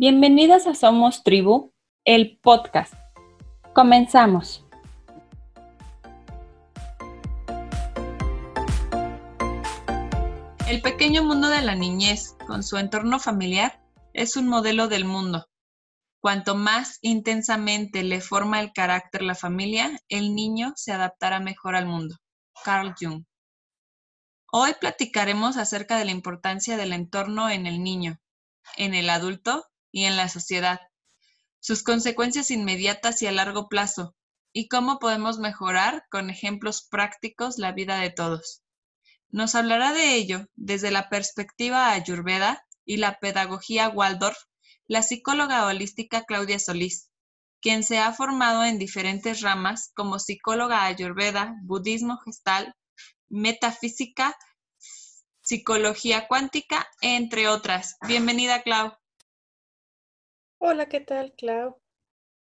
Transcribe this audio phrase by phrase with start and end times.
[0.00, 1.74] Bienvenidas a Somos Tribu,
[2.06, 2.94] el podcast.
[3.74, 4.64] Comenzamos.
[10.66, 13.84] El pequeño mundo de la niñez, con su entorno familiar,
[14.14, 15.50] es un modelo del mundo.
[16.22, 21.84] Cuanto más intensamente le forma el carácter la familia, el niño se adaptará mejor al
[21.84, 22.16] mundo.
[22.64, 23.26] Carl Jung.
[24.50, 28.18] Hoy platicaremos acerca de la importancia del entorno en el niño,
[28.78, 30.80] en el adulto y en la sociedad,
[31.60, 34.14] sus consecuencias inmediatas y a largo plazo,
[34.52, 38.62] y cómo podemos mejorar con ejemplos prácticos la vida de todos.
[39.28, 44.38] Nos hablará de ello desde la perspectiva ayurveda y la pedagogía Waldorf,
[44.88, 47.10] la psicóloga holística Claudia Solís,
[47.60, 52.74] quien se ha formado en diferentes ramas como psicóloga ayurveda, budismo gestal,
[53.28, 54.36] metafísica,
[55.42, 57.96] psicología cuántica, entre otras.
[58.06, 58.99] Bienvenida, Clau.
[60.62, 61.78] Hola, ¿qué tal, Clau?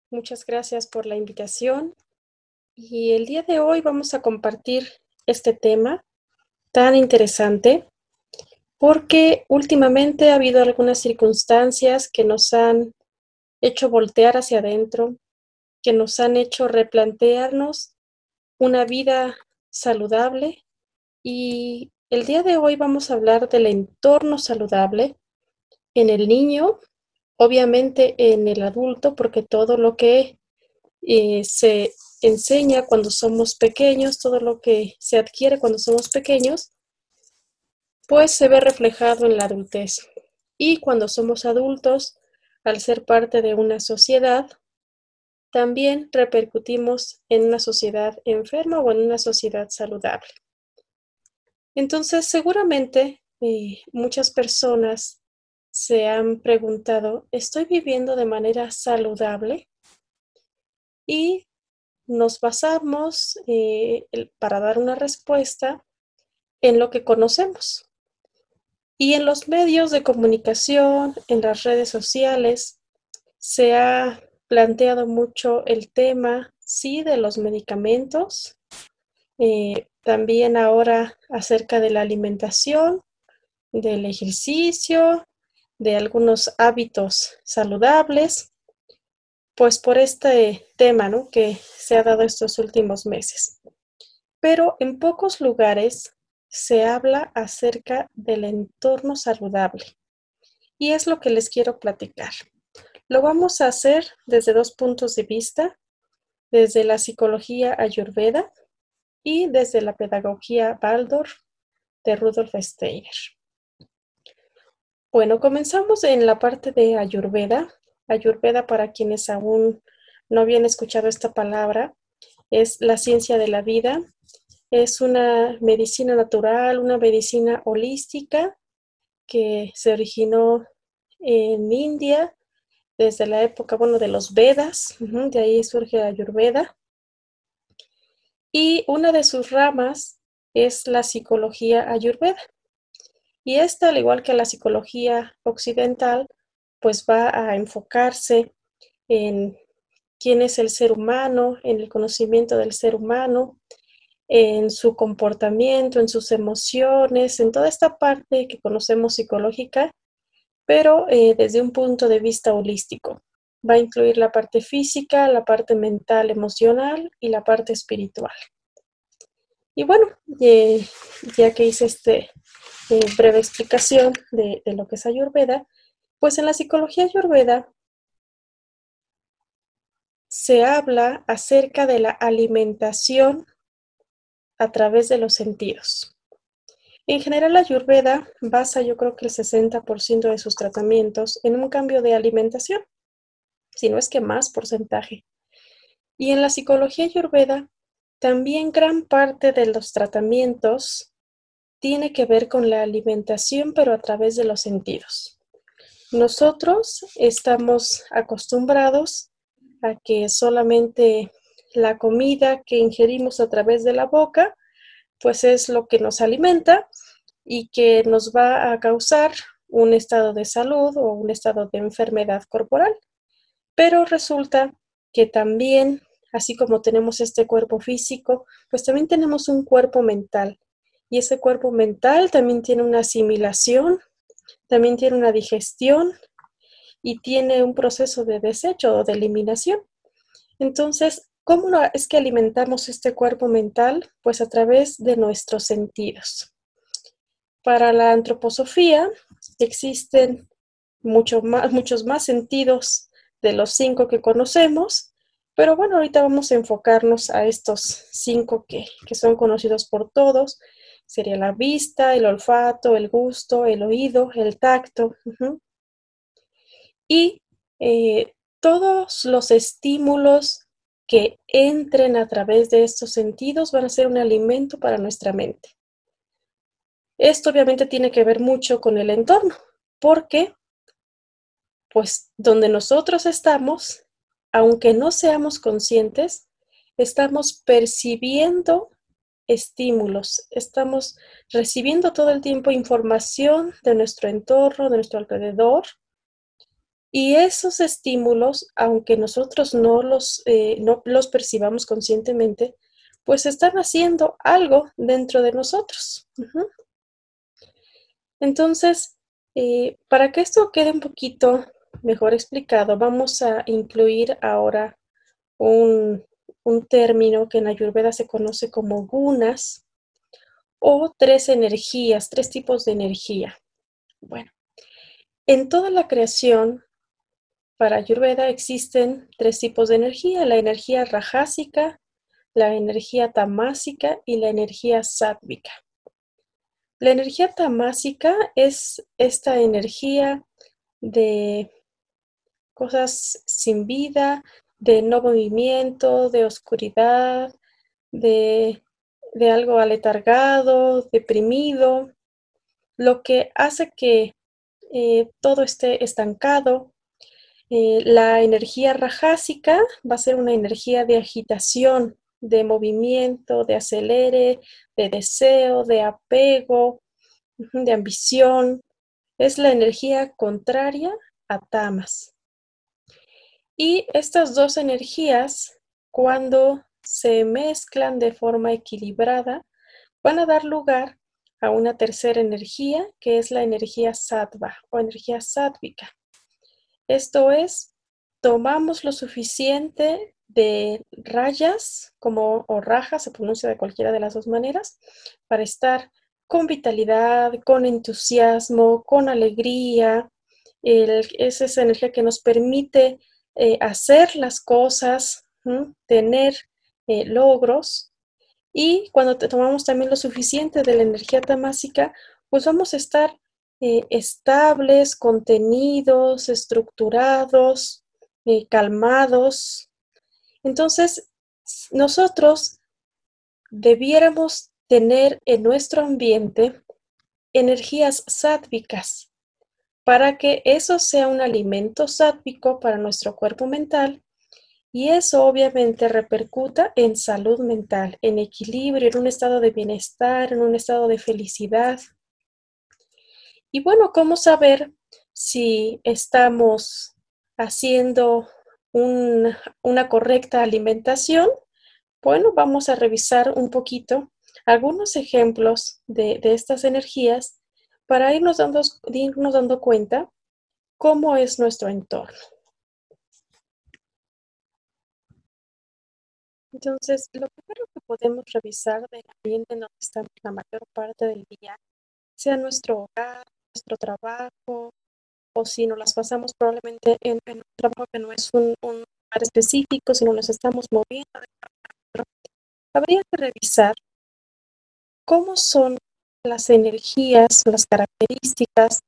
[0.10, 1.94] Muchas gracias por la invitación.
[2.74, 4.88] Y el día de hoy vamos a compartir
[5.26, 6.02] este tema
[6.72, 7.86] tan interesante
[8.78, 12.94] porque últimamente ha habido algunas circunstancias que nos han
[13.60, 15.18] hecho voltear hacia adentro,
[15.84, 17.98] que nos han hecho replantearnos
[18.58, 19.36] una vida
[19.70, 20.64] saludable
[21.22, 25.18] y el día de hoy vamos a hablar del entorno saludable
[25.94, 26.80] en el niño
[27.38, 30.40] obviamente en el adulto, porque todo lo que
[31.02, 36.72] eh, se enseña cuando somos pequeños, todo lo que se adquiere cuando somos pequeños,
[38.08, 40.00] pues se ve reflejado en la adultez.
[40.58, 42.18] Y cuando somos adultos,
[42.64, 44.50] al ser parte de una sociedad,
[45.52, 50.28] también repercutimos en una sociedad enferma o en una sociedad saludable.
[51.76, 55.22] Entonces, seguramente eh, muchas personas
[55.76, 59.68] se han preguntado, ¿estoy viviendo de manera saludable?
[61.06, 61.50] Y
[62.08, 64.06] nos basamos eh,
[64.40, 65.84] para dar una respuesta
[66.62, 67.90] en lo que conocemos.
[68.98, 72.80] Y en los medios de comunicación, en las redes sociales,
[73.38, 78.56] se ha planteado mucho el tema, sí, de los medicamentos,
[79.40, 83.02] eh, también ahora acerca de la alimentación,
[83.74, 85.26] del ejercicio,
[85.78, 88.54] de algunos hábitos saludables,
[89.56, 91.30] pues por este tema ¿no?
[91.30, 93.62] que se ha dado estos últimos meses.
[94.40, 96.16] Pero en pocos lugares
[96.48, 99.84] se habla acerca del entorno saludable
[100.78, 102.32] y es lo que les quiero platicar.
[103.08, 105.80] Lo vamos a hacer desde dos puntos de vista,
[106.52, 108.52] desde la psicología ayurveda
[109.24, 111.34] y desde la pedagogía Waldorf
[112.04, 113.35] de Rudolf Steiner.
[115.16, 117.74] Bueno, comenzamos en la parte de Ayurveda.
[118.06, 119.82] Ayurveda, para quienes aún
[120.28, 121.96] no habían escuchado esta palabra,
[122.52, 124.02] es la ciencia de la vida.
[124.72, 128.60] Es una medicina natural, una medicina holística
[129.26, 130.66] que se originó
[131.20, 132.36] en India
[132.98, 136.76] desde la época, bueno, de los Vedas, de ahí surge Ayurveda.
[138.52, 140.20] Y una de sus ramas
[140.54, 142.36] es la psicología ayurveda.
[143.46, 146.28] Y esta, al igual que la psicología occidental,
[146.82, 148.52] pues va a enfocarse
[149.08, 149.56] en
[150.20, 153.60] quién es el ser humano, en el conocimiento del ser humano,
[154.28, 159.92] en su comportamiento, en sus emociones, en toda esta parte que conocemos psicológica,
[160.66, 163.22] pero eh, desde un punto de vista holístico.
[163.68, 168.34] Va a incluir la parte física, la parte mental, emocional y la parte espiritual.
[169.76, 170.08] Y bueno,
[170.40, 170.84] eh,
[171.38, 172.32] ya que hice este
[173.18, 175.68] breve explicación de, lo que es Ayurveda,
[176.20, 177.72] pues en la psicología Ayurveda
[180.28, 183.46] se habla acerca de la alimentación
[184.58, 186.16] a través de los sentidos.
[187.08, 192.02] En general, Ayurveda basa yo creo que el 60% de sus tratamientos en un cambio
[192.02, 192.82] de alimentación,
[193.70, 195.26] si no es que más porcentaje.
[196.18, 197.70] Y en la psicología Ayurveda,
[198.20, 201.15] también gran parte de los tratamientos
[201.86, 205.40] tiene que ver con la alimentación, pero a través de los sentidos.
[206.12, 209.30] Nosotros estamos acostumbrados
[209.84, 211.32] a que solamente
[211.76, 214.56] la comida que ingerimos a través de la boca,
[215.20, 216.90] pues es lo que nos alimenta
[217.44, 219.34] y que nos va a causar
[219.68, 222.96] un estado de salud o un estado de enfermedad corporal.
[223.76, 224.74] Pero resulta
[225.14, 226.02] que también,
[226.34, 230.58] así como tenemos este cuerpo físico, pues también tenemos un cuerpo mental
[231.10, 234.00] y ese cuerpo mental también tiene una asimilación,
[234.68, 236.14] también tiene una digestión
[237.02, 239.80] y tiene un proceso de desecho o de eliminación.
[240.60, 244.10] Entonces, ¿cómo es que alimentamos este cuerpo mental?
[244.22, 246.54] Pues a través de nuestros sentidos.
[247.64, 249.10] Para la antroposofía
[249.60, 250.50] existen
[251.02, 253.10] mucho más, muchos más sentidos
[253.42, 255.14] de los cinco que conocemos,
[255.56, 257.82] pero bueno, ahorita vamos a enfocarnos a estos
[258.12, 260.60] cinco que, son conocidos por todos.
[261.06, 265.16] Sería la vista, el olfato, el gusto, el oído, el tacto.
[267.08, 267.42] Y
[267.80, 270.66] eh, todos los estímulos
[271.08, 275.70] que entren a través de estos sentidos van a ser un alimento para nuestra mente.
[277.18, 279.56] Esto obviamente tiene que ver mucho con el entorno,
[280.00, 280.54] porque
[281.90, 284.04] pues donde nosotros estamos,
[284.52, 286.50] aunque no seamos conscientes,
[286.98, 288.90] estamos percibiendo
[289.48, 291.18] estímulos, estamos
[291.52, 295.86] recibiendo todo el tiempo información de nuestro entorno, de nuestro alrededor,
[297.12, 302.76] y esos estímulos, aunque nosotros no los, eh, no los percibamos conscientemente,
[303.24, 306.28] pues están haciendo algo dentro de nosotros.
[308.42, 309.18] Entonces,
[309.56, 311.66] eh, para que esto quede un poquito
[312.04, 315.00] mejor explicado, vamos a incluir ahora
[315.58, 316.22] un,
[316.66, 319.86] un término que en Ayurveda se conoce como gunas
[320.80, 323.58] o tres energías, tres tipos de energía.
[324.20, 324.52] Bueno,
[325.46, 326.84] en toda la creación,
[327.78, 332.02] para Ayurveda existen tres tipos de energía, la energía rajásica,
[332.56, 335.72] la energía tamásica y la energía sátvica.
[337.00, 340.44] La energía tamásica es esta energía
[341.02, 341.70] de
[342.74, 344.44] cosas sin vida,
[344.80, 347.54] de no movimiento, de oscuridad,
[348.12, 348.82] de,
[349.52, 352.12] algo aletargado, deprimido,
[352.98, 354.34] lo que hace que
[354.94, 356.94] eh, todo esté estancado.
[357.70, 364.60] Eh, la energía rajásica va a ser una energía de agitación, de movimiento, de acelere,
[364.96, 367.02] de deseo, de apego,
[367.58, 368.82] de ambición.
[369.38, 371.14] Es la energía contraria
[371.50, 372.35] a tamas.
[373.78, 375.78] Y estas dos energías,
[376.12, 379.66] cuando se mezclan de forma equilibrada,
[380.24, 381.18] van a dar lugar
[381.62, 385.40] a una tercera energía, que es la energía sattva o energía.
[387.08, 387.94] Esto es,
[388.42, 394.48] tomamos lo suficiente de rayas como o rajas, se pronuncia de cualquiera de las dos
[394.48, 395.00] maneras,
[395.48, 396.12] para estar
[396.48, 400.30] con vitalidad, con entusiasmo, con alegría.
[400.82, 403.20] es esa energía que nos permite
[403.56, 405.46] eh, hacer las cosas,
[406.06, 406.56] tener
[407.08, 408.12] eh, logros.
[408.74, 412.14] Y cuando tomamos también lo suficiente de la energía tamásica,
[412.50, 413.40] pues vamos a estar
[413.80, 418.04] eh, estables, contenidos, estructurados,
[418.70, 419.90] calmados.
[420.62, 421.30] Entonces,
[421.92, 422.80] nosotros
[423.72, 426.84] debiéramos tener en nuestro ambiente
[427.54, 429.32] energías sádvicas,
[430.06, 434.22] para que eso sea un alimento sátvico para nuestro cuerpo mental
[434.94, 440.62] y eso obviamente repercuta en salud mental, en equilibrio, en un estado de bienestar, en
[440.62, 442.00] un estado de felicidad.
[443.72, 444.94] Y bueno, ¿cómo saber
[445.34, 447.16] si estamos
[447.58, 448.48] haciendo
[448.94, 451.50] una correcta alimentación?
[452.22, 454.32] Bueno, vamos a revisar un poquito
[454.66, 457.60] algunos ejemplos de, de estas energías
[458.08, 458.82] para irnos dando,
[459.12, 460.30] irnos dando cuenta
[460.98, 462.38] cómo es nuestro entorno.
[466.72, 471.46] Entonces, lo primero que podemos revisar del ambiente en donde estamos la mayor parte del
[471.50, 471.76] día,
[472.38, 473.44] sea nuestro hogar,
[473.74, 474.92] nuestro trabajo,
[475.56, 479.06] o si nos las pasamos probablemente en, un trabajo que no es un, lugar
[479.42, 481.30] específico, sino nos estamos moviendo
[482.96, 483.94] habría que revisar
[485.26, 485.98] cómo son
[486.46, 489.02] las energías, las características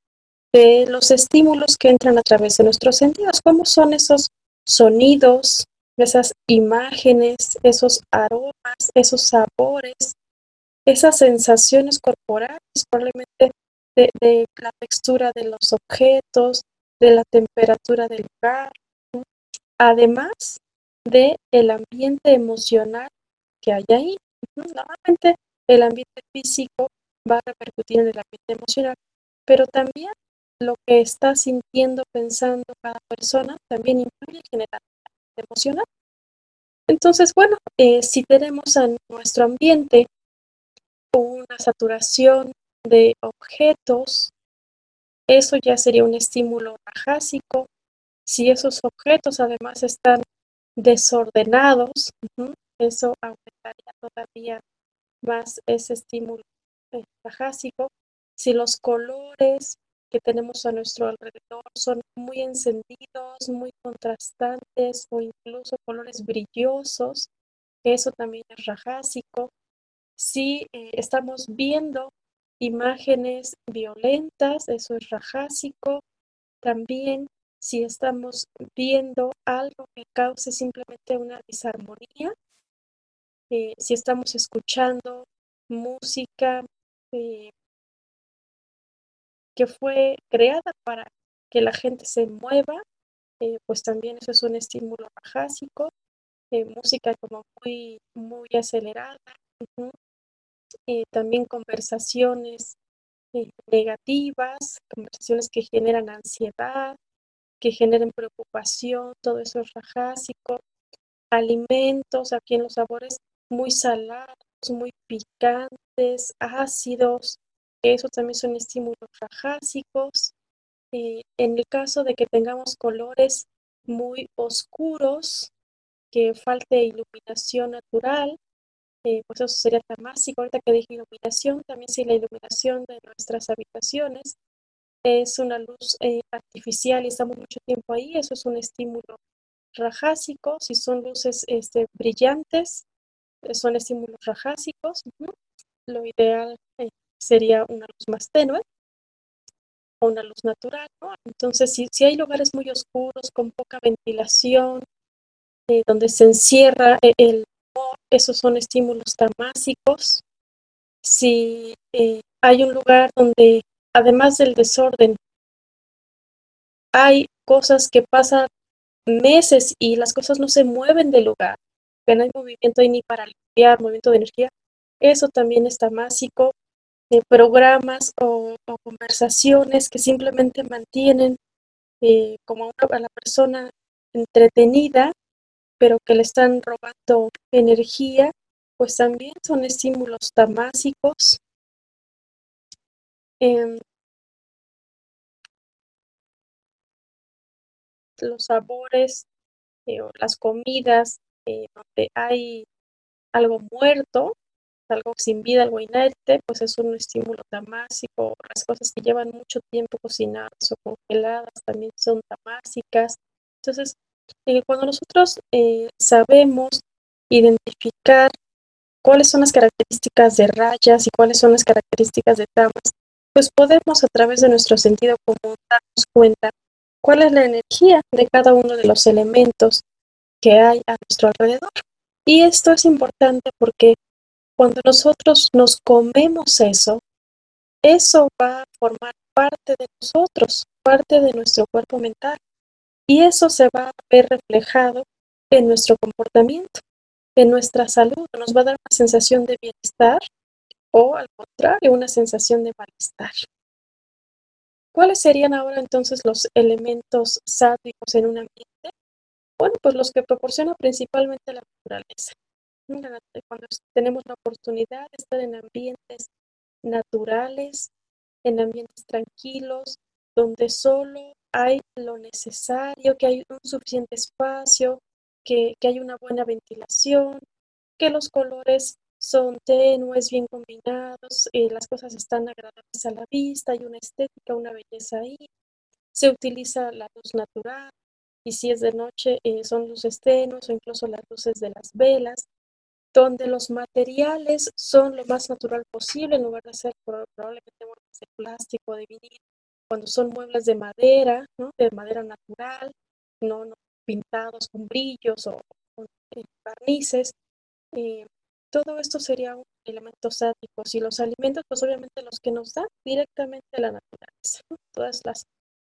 [0.53, 4.29] de los estímulos que entran a través de nuestros sentidos, cómo son esos
[4.65, 5.65] sonidos,
[5.97, 10.15] esas imágenes, esos aromas, esos sabores,
[10.85, 13.51] esas sensaciones corporales, probablemente
[13.95, 16.61] de, la textura de los objetos,
[16.99, 18.71] de la temperatura del lugar,
[19.79, 20.57] además
[21.05, 23.09] de el ambiente emocional
[23.61, 24.17] que hay ahí.
[24.55, 25.35] Normalmente
[25.67, 26.87] el ambiente físico
[27.29, 28.95] va a repercutir en el ambiente emocional,
[29.45, 30.13] pero también
[30.59, 35.85] lo que está sintiendo, pensando cada persona también influye en el ambiente emocional.
[36.87, 40.07] Entonces, bueno, eh, si tenemos en nuestro ambiente
[41.15, 42.51] una saturación
[42.85, 44.31] de objetos,
[45.27, 47.67] eso ya sería un estímulo rajásico.
[48.25, 50.21] Si esos objetos además están
[50.75, 52.11] desordenados,
[52.79, 54.59] eso aumentaría todavía
[55.21, 56.43] más ese estímulo
[57.23, 57.87] rajásico.
[58.35, 59.77] Si los colores
[60.09, 67.29] que tenemos a nuestro alrededor son muy encendidos, muy contrastantes o incluso colores brillosos,
[67.83, 69.49] eso también es rajásico.
[70.15, 72.09] Si eh, estamos viendo
[72.59, 76.01] imágenes violentas, eso es rajásico.
[76.61, 77.27] También
[77.59, 82.33] si estamos viendo algo que cause simplemente una disarmonía,
[83.49, 85.25] eh, si estamos escuchando
[85.69, 86.65] música
[87.11, 87.49] eh,
[89.55, 91.05] que fue creada para
[91.49, 92.81] que la gente se mueva,
[93.41, 95.89] eh, pues también eso es un estímulo rajásico,
[96.51, 99.17] música como muy, muy acelerada,
[101.11, 102.75] también conversaciones
[103.69, 106.95] negativas, conversaciones que generan ansiedad,
[107.59, 110.59] que generen preocupación, todo eso es rajásico.
[111.31, 113.17] Alimentos, aquí en los sabores
[113.49, 114.35] muy salados,
[114.71, 117.39] muy picantes, ácidos,
[117.83, 120.33] eso también son estímulos rajásicos.
[120.91, 123.47] Eh, en el caso de que tengamos colores
[123.85, 125.51] muy oscuros,
[126.11, 128.37] que falte iluminación natural,
[129.05, 130.41] eh, pues eso sería tamásico.
[130.41, 134.37] Ahorita que dije iluminación, también si la iluminación de nuestras habitaciones
[135.03, 139.17] es una luz eh, artificial y estamos mucho tiempo ahí, eso es un estímulo
[139.73, 140.57] rajásico.
[140.59, 142.85] Si son luces este, brillantes,
[143.53, 145.03] son estímulos rajásicos.
[145.87, 146.89] Lo ideal eh,
[147.19, 148.61] sería una luz más tenue
[150.01, 150.87] o una luz natural.
[151.25, 154.83] Entonces, si, hay lugares muy oscuros, con poca ventilación,
[155.85, 157.43] donde se encierra el
[158.11, 160.21] esos son estímulos tamásicos.
[161.03, 161.73] Si
[162.41, 163.61] hay un lugar donde
[163.93, 165.15] además del desorden,
[166.93, 168.47] hay cosas que pasan
[169.05, 171.55] meses y las cosas no se mueven del lugar,
[172.07, 174.49] que no hay movimiento ahí ni para limpiar, movimiento de energía.
[175.01, 176.53] Eso también está másico.
[177.09, 181.37] De programas o, conversaciones que simplemente mantienen
[182.01, 183.69] eh, como a la persona
[184.13, 185.13] entretenida,
[185.77, 188.31] pero que le están robando energía,
[188.77, 191.39] pues también son estímulos tamásicos.
[193.39, 193.77] Em,
[198.21, 199.25] los sabores
[199.85, 202.65] eh, las comidas eh, donde hay
[203.33, 204.33] algo muerto,
[204.89, 208.35] algo sin vida, algo inerte, pues es un estímulo tamásico.
[208.53, 213.17] Las cosas que llevan mucho tiempo cocinadas o congeladas también son tamásicas.
[213.61, 213.95] Entonces,
[214.45, 215.39] eh, cuando nosotros
[215.99, 216.81] sabemos
[217.29, 218.29] identificar
[219.03, 222.91] cuáles son las características de rayas y cuáles son las características de tamas,
[223.33, 226.49] pues podemos a través de nuestro sentido común darnos cuenta
[227.01, 229.83] cuál es la energía de cada uno de los elementos
[230.41, 231.71] que hay a nuestro alrededor.
[232.25, 233.95] Y esto es importante porque
[234.55, 236.99] cuando nosotros nos comemos eso,
[237.83, 242.37] eso va a formar parte de nosotros, parte de nuestro cuerpo mental.
[243.07, 245.03] Y eso se va a ver reflejado
[245.49, 246.81] en nuestro comportamiento,
[247.35, 248.25] en nuestra salud.
[248.37, 250.19] Nos va a dar una sensación de bienestar
[250.91, 253.31] o al contrario, una sensación de malestar.
[254.91, 258.76] ¿Cuáles serían ahora entonces los elementos sádicos en un ambiente?
[259.59, 262.33] Bueno, pues los que proporciona principalmente la naturaleza.
[262.87, 266.29] Cuando tenemos la oportunidad de estar en ambientes
[266.83, 267.89] naturales,
[268.43, 269.97] en ambientes tranquilos,
[270.35, 274.99] donde solo hay lo necesario, que hay un suficiente espacio,
[275.43, 277.39] que, que hay una buena ventilación,
[277.97, 283.71] que los colores son tenues, bien combinados, eh, las cosas están agradables a la vista,
[283.71, 285.37] hay una estética, una belleza ahí.
[286.11, 287.89] Se utiliza la luz natural
[288.47, 291.91] y si es de noche eh, son luces tenues o incluso las luces de las
[291.93, 292.47] velas,
[293.13, 298.27] donde los materiales son lo más natural posible en lugar de ser probablemente muebles de
[298.37, 299.37] plástico, de vinil,
[299.89, 301.71] cuando son muebles de madera, ¿no?
[301.77, 302.93] de madera natural,
[303.43, 303.75] no, no
[304.05, 305.59] pintados con brillos o
[305.97, 306.05] con
[306.37, 307.31] eh, barnices.
[308.71, 310.29] Todo esto sería un elemento.
[310.93, 314.61] Y los alimentos, pues obviamente los que nos dan directamente la naturaleza.
[314.93, 315.43] Todas las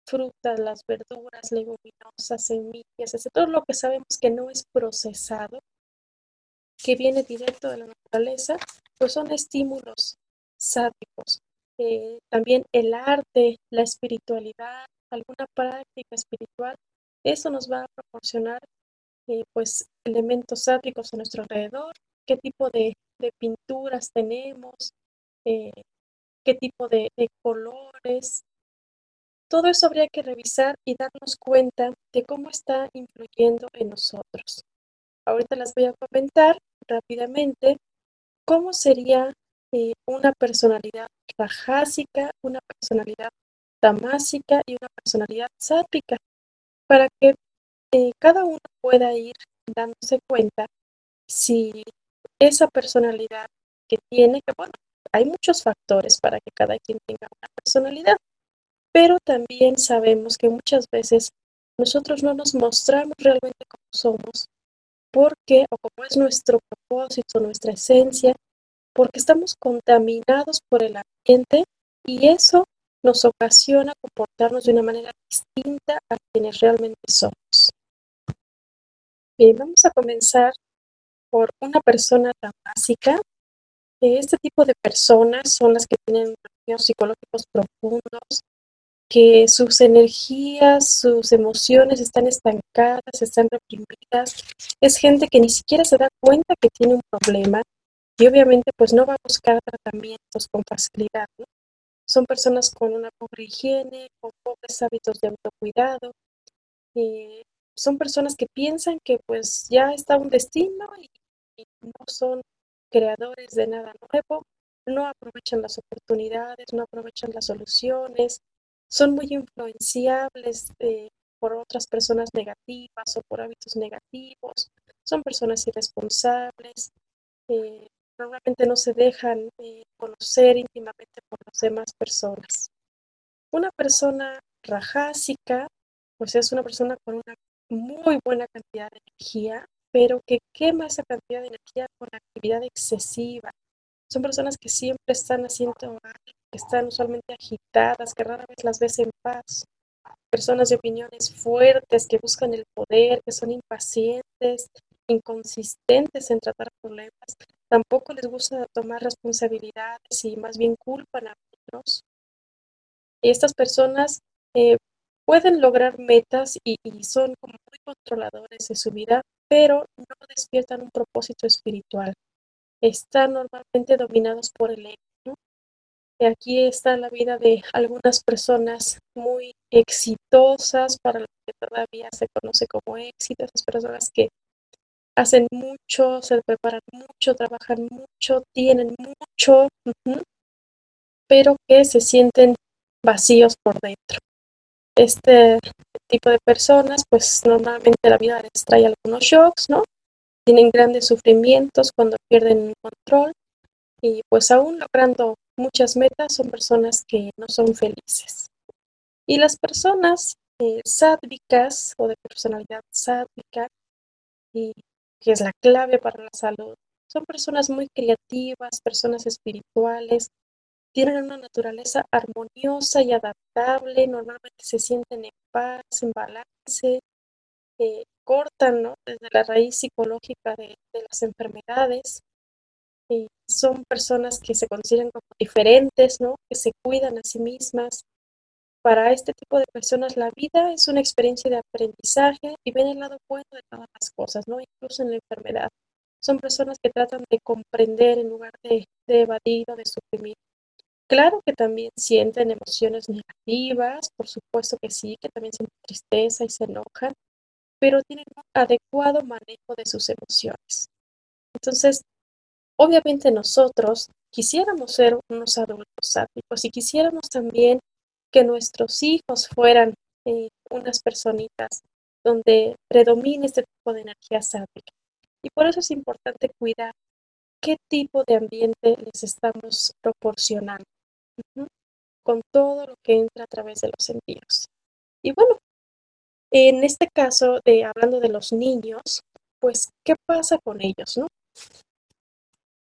[0.09, 3.27] frutas, las verduras, leguminosas, semillas, etc.
[3.33, 5.59] Todo lo que sabemos que no es procesado,
[6.77, 8.57] que viene directo de la naturaleza,
[8.97, 10.15] pues son estímulos
[10.57, 11.41] sádicos.
[11.77, 16.75] Eh, también el arte, la espiritualidad, alguna práctica espiritual,
[17.23, 18.59] eso nos va a proporcionar
[19.27, 21.93] eh, pues elementos sádicos a nuestro alrededor
[22.29, 22.93] qué tipo de,
[23.39, 24.93] pinturas tenemos,
[25.45, 25.71] eh,
[26.45, 27.09] qué tipo de,
[27.41, 28.43] colores,
[29.49, 34.63] todo eso habría que revisar y darnos cuenta de cómo está influyendo en nosotros.
[35.25, 37.77] Ahorita las voy a comentar rápidamente
[38.45, 39.33] cómo sería
[39.71, 43.29] eh, una personalidad rajásica, una personalidad
[43.81, 46.17] tamásica y una personalidad sátrica,
[46.87, 47.35] para que
[47.91, 49.35] eh, cada uno pueda ir
[49.75, 50.67] dándose cuenta
[51.27, 51.83] si
[52.39, 53.47] esa personalidad
[53.87, 54.73] que tiene, que bueno,
[55.11, 58.17] hay muchos factores para que cada quien tenga una personalidad,
[58.91, 61.29] pero también sabemos que muchas veces
[61.77, 64.47] nosotros no nos mostramos realmente como somos,
[65.11, 68.35] porque, o como es nuestro propósito, nuestra esencia,
[68.93, 71.63] porque estamos contaminados por el ambiente
[72.05, 72.65] y eso
[73.03, 77.71] nos ocasiona comportarnos de una manera distinta a quienes realmente somos.
[79.37, 80.51] Bien, vamos a comenzar
[81.31, 83.21] por una persona tan básica.
[84.01, 88.41] Este tipo de personas son las que tienen problemas psicológicos profundos,
[89.09, 94.35] que sus energías, sus emociones están estancadas, están reprimidas.
[94.79, 97.63] Es gente que ni siquiera se da cuenta que tiene un problema
[98.19, 101.27] y obviamente pues no va a buscar tratamientos con facilidad.
[102.07, 106.11] Son personas con una pobre higiene, con pobres hábitos de autocuidado.
[107.75, 110.87] Son personas que piensan que pues ya está un destino
[111.57, 112.41] y no son
[112.91, 114.43] creadores de nada nuevo,
[114.85, 118.41] no aprovechan las oportunidades, no aprovechan las soluciones,
[118.89, 124.69] son muy influenciables eh, por otras personas negativas o por hábitos negativos,
[125.03, 126.91] son personas irresponsables,
[127.47, 132.69] eh, normalmente no se dejan eh, conocer íntimamente por las demás personas.
[133.51, 135.67] Una persona rajásica,
[136.17, 137.35] pues es una persona con una
[137.69, 143.51] muy buena cantidad de energía, pero que quema esa cantidad de energía con actividad excesiva.
[144.11, 145.99] Son personas que siempre están haciendo algo,
[146.51, 149.65] están usualmente agitadas, que rara vez las ves en paz.
[150.31, 154.69] Personas de opiniones fuertes, que buscan el poder, que son impacientes,
[155.07, 157.35] inconsistentes en tratar problemas.
[157.69, 161.33] Tampoco les gusta tomar responsabilidades y más bien culpan a
[161.67, 162.03] otros.
[163.21, 164.19] Estas personas
[164.55, 164.77] eh,
[165.25, 170.81] pueden lograr metas y, y son como muy controladores de su vida, pero no despiertan
[170.81, 172.13] un propósito espiritual.
[172.81, 175.08] Están normalmente dominados por el ego.
[176.21, 182.67] Aquí está la vida de algunas personas muy exitosas, para lo que todavía se conoce
[182.67, 184.27] como éxito, esas personas que
[185.17, 189.69] hacen mucho, se preparan mucho, trabajan mucho, tienen mucho,
[191.27, 192.55] pero que se sienten
[193.05, 194.19] vacíos por dentro.
[194.97, 195.59] Este
[196.09, 199.85] tipo de personas, pues normalmente la vida les trae algunos shocks, ¿no?
[200.45, 203.31] Tienen grandes sufrimientos cuando pierden el control
[204.01, 208.47] y pues aún logrando muchas metas son personas que no son felices.
[209.27, 210.81] Y las personas eh,
[211.97, 213.67] o de personalidad sádica,
[214.53, 214.73] y
[215.19, 216.75] que es la clave para la salud,
[217.07, 220.29] son personas muy creativas, personas espirituales,
[220.93, 226.99] tienen una naturaleza armoniosa y adaptable, normalmente se sienten en paz, en balance,
[227.79, 228.95] eh, cortan ¿no?
[229.05, 232.21] desde la raíz psicológica de, las enfermedades.
[233.09, 236.35] Eh, son personas que se consideran como diferentes, ¿no?
[236.47, 238.03] que se cuidan a sí mismas.
[238.83, 242.99] Para este tipo de personas la vida es una experiencia de aprendizaje y ven el
[242.99, 244.59] lado bueno de todas las cosas, ¿no?
[244.59, 245.69] incluso en la enfermedad.
[246.21, 250.35] Son personas que tratan de comprender en lugar de, de evadir o de suprimir.
[251.07, 256.49] Claro que también sienten emociones negativas, por supuesto que sí, que también sienten tristeza y
[256.49, 257.13] se enojan,
[257.79, 260.89] pero tienen un adecuado manejo de sus emociones.
[261.55, 262.03] Entonces,
[262.79, 267.79] obviamente nosotros quisiéramos ser unos adultos sáticos y quisiéramos también
[268.31, 269.93] que nuestros hijos fueran
[270.25, 271.81] eh, unas personitas
[272.23, 274.91] donde predomine este tipo de energía sática.
[275.43, 276.93] Y por eso es importante cuidar
[277.61, 280.85] qué tipo de ambiente les estamos proporcionando
[282.23, 284.67] con todo lo que entra a través de los sentidos.
[285.23, 285.57] Y bueno,
[286.51, 289.21] en este caso, de, hablando de los niños,
[289.59, 291.27] pues, ¿qué pasa con ellos, no?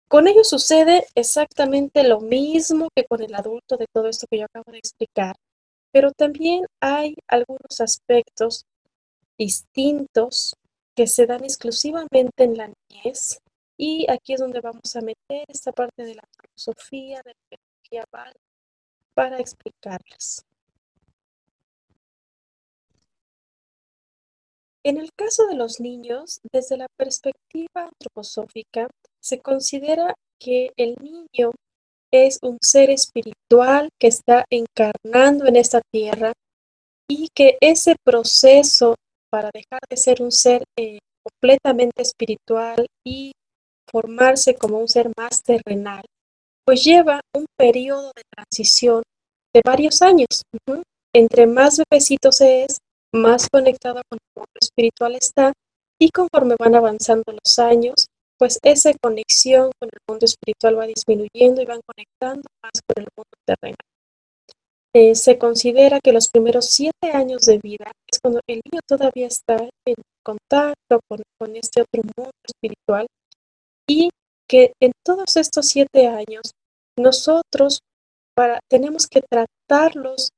[0.08, 4.46] Con ellos sucede exactamente lo mismo que con el adulto de todo esto que yo
[4.46, 5.36] acabo de explicar,
[5.92, 8.66] pero también hay algunos aspectos
[9.38, 10.56] distintos
[10.96, 13.40] que se dan exclusivamente en la niñez
[13.78, 17.58] y aquí es donde vamos a meter esta parte de la filosofía, de la
[17.92, 18.06] pedagogía
[19.14, 20.46] para explicarlas.
[24.88, 28.88] En el caso de los niños, desde la perspectiva antroposófica,
[29.22, 31.52] se considera que el niño
[32.10, 36.32] es un ser espiritual que está encarnando en esta tierra
[37.06, 38.96] y que ese proceso
[39.30, 43.34] para dejar de ser un ser eh, completamente espiritual y
[43.92, 46.06] formarse como un ser más terrenal,
[46.66, 49.04] pues lleva un periodo de transición
[49.54, 50.44] de varios años.
[51.14, 52.78] Entre más bebecito se es,
[53.14, 55.54] más conectado con el mundo espiritual está
[56.00, 61.62] y conforme van avanzando los años, pues esa conexión con el mundo espiritual va disminuyendo
[61.62, 63.78] y van conectando más con el mundo terrenal.
[64.94, 69.28] Eh, se considera que los primeros siete años de vida es cuando el niño todavía
[69.28, 73.08] está en contacto con, con este otro mundo espiritual
[73.88, 74.10] y
[74.48, 76.52] que en todos estos siete años
[76.98, 77.82] nosotros
[78.36, 80.32] para, tenemos que tratarlos